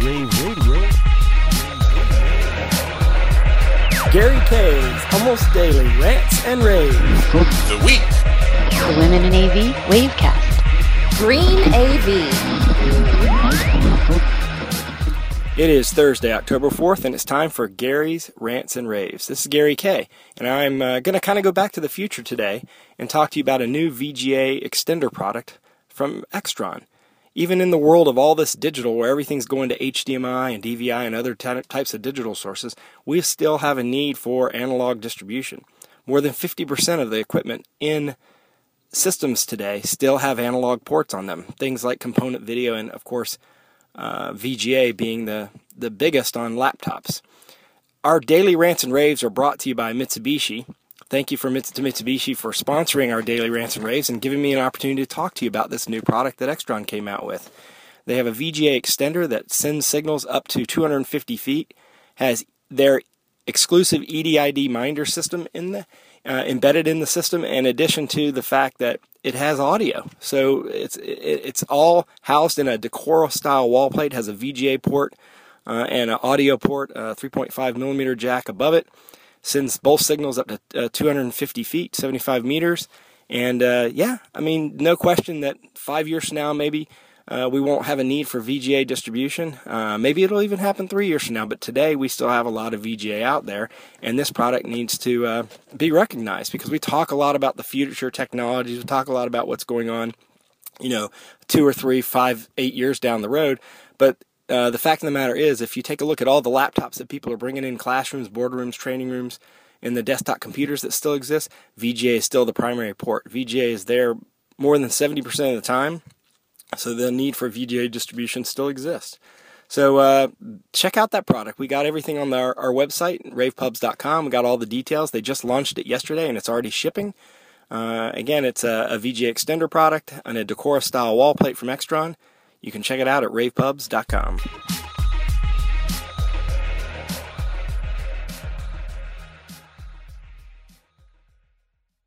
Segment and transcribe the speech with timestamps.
[0.00, 0.80] Rave Radio.
[4.12, 6.96] Gary Kayye's almost daily rants and raves.
[7.32, 8.00] The week.
[8.70, 11.18] The Women in AV Wavecast.
[11.18, 12.08] Green AV.
[15.58, 19.26] It is Thursday, October 4th, and it's time for Gary's Rants and Raves.
[19.26, 20.06] This is Gary Kayye,
[20.36, 22.62] and I'm uh, going to kind of go back to the future today
[23.00, 25.58] and talk to you about a new VGA extender product
[25.88, 26.82] from Extron.
[27.38, 31.06] Even in the world of all this digital, where everything's going to HDMI and DVI
[31.06, 32.74] and other t- types of digital sources,
[33.06, 35.64] we still have a need for analog distribution.
[36.04, 38.16] More than 50% of the equipment in
[38.90, 41.44] systems today still have analog ports on them.
[41.60, 43.38] Things like component video and, of course,
[43.94, 47.22] uh, VGA being the, the biggest on laptops.
[48.02, 50.66] Our daily rants and raves are brought to you by Mitsubishi.
[51.10, 54.52] Thank you for to Mitsubishi for sponsoring our daily rants and raves and giving me
[54.52, 57.50] an opportunity to talk to you about this new product that Extron came out with.
[58.04, 61.72] They have a VGA extender that sends signals up to 250 feet,
[62.16, 63.00] has their
[63.46, 65.86] exclusive EDID minder system in the
[66.26, 70.10] uh, embedded in the system, in addition to the fact that it has audio.
[70.20, 74.12] So it's it, it's all housed in a Decora style wall plate.
[74.12, 75.14] Has a VGA port
[75.66, 78.86] uh, and an audio port, a 3.5 millimeter jack above it.
[79.48, 82.86] Sends both signals up to uh, 250 feet, 75 meters.
[83.30, 86.86] And uh, yeah, I mean, no question that five years from now, maybe
[87.28, 89.58] uh, we won't have a need for VGA distribution.
[89.64, 92.50] Uh, maybe it'll even happen three years from now, but today we still have a
[92.50, 93.70] lot of VGA out there,
[94.02, 95.42] and this product needs to uh,
[95.76, 99.28] be recognized because we talk a lot about the future technologies, we talk a lot
[99.28, 100.14] about what's going on,
[100.80, 101.10] you know,
[101.48, 103.60] two or three, five, eight years down the road,
[103.98, 104.16] but
[104.48, 106.50] uh, the fact of the matter is, if you take a look at all the
[106.50, 109.38] laptops that people are bringing in classrooms, boardrooms, training rooms,
[109.82, 113.30] and the desktop computers that still exist, VGA is still the primary port.
[113.30, 114.14] VGA is there
[114.56, 116.02] more than 70% of the time
[116.76, 119.18] so the need for VGA distribution still exists.
[119.68, 120.28] So uh,
[120.72, 121.58] check out that product.
[121.58, 124.24] We got everything on our, our website, ravepubs.com.
[124.24, 125.10] We got all the details.
[125.10, 127.14] They just launched it yesterday and it's already shipping.
[127.70, 131.68] Uh, again, it's a, a VGA extender product and a Decora style wall plate from
[131.68, 132.16] Extron.
[132.60, 134.77] You can check it out at ravepubs.com.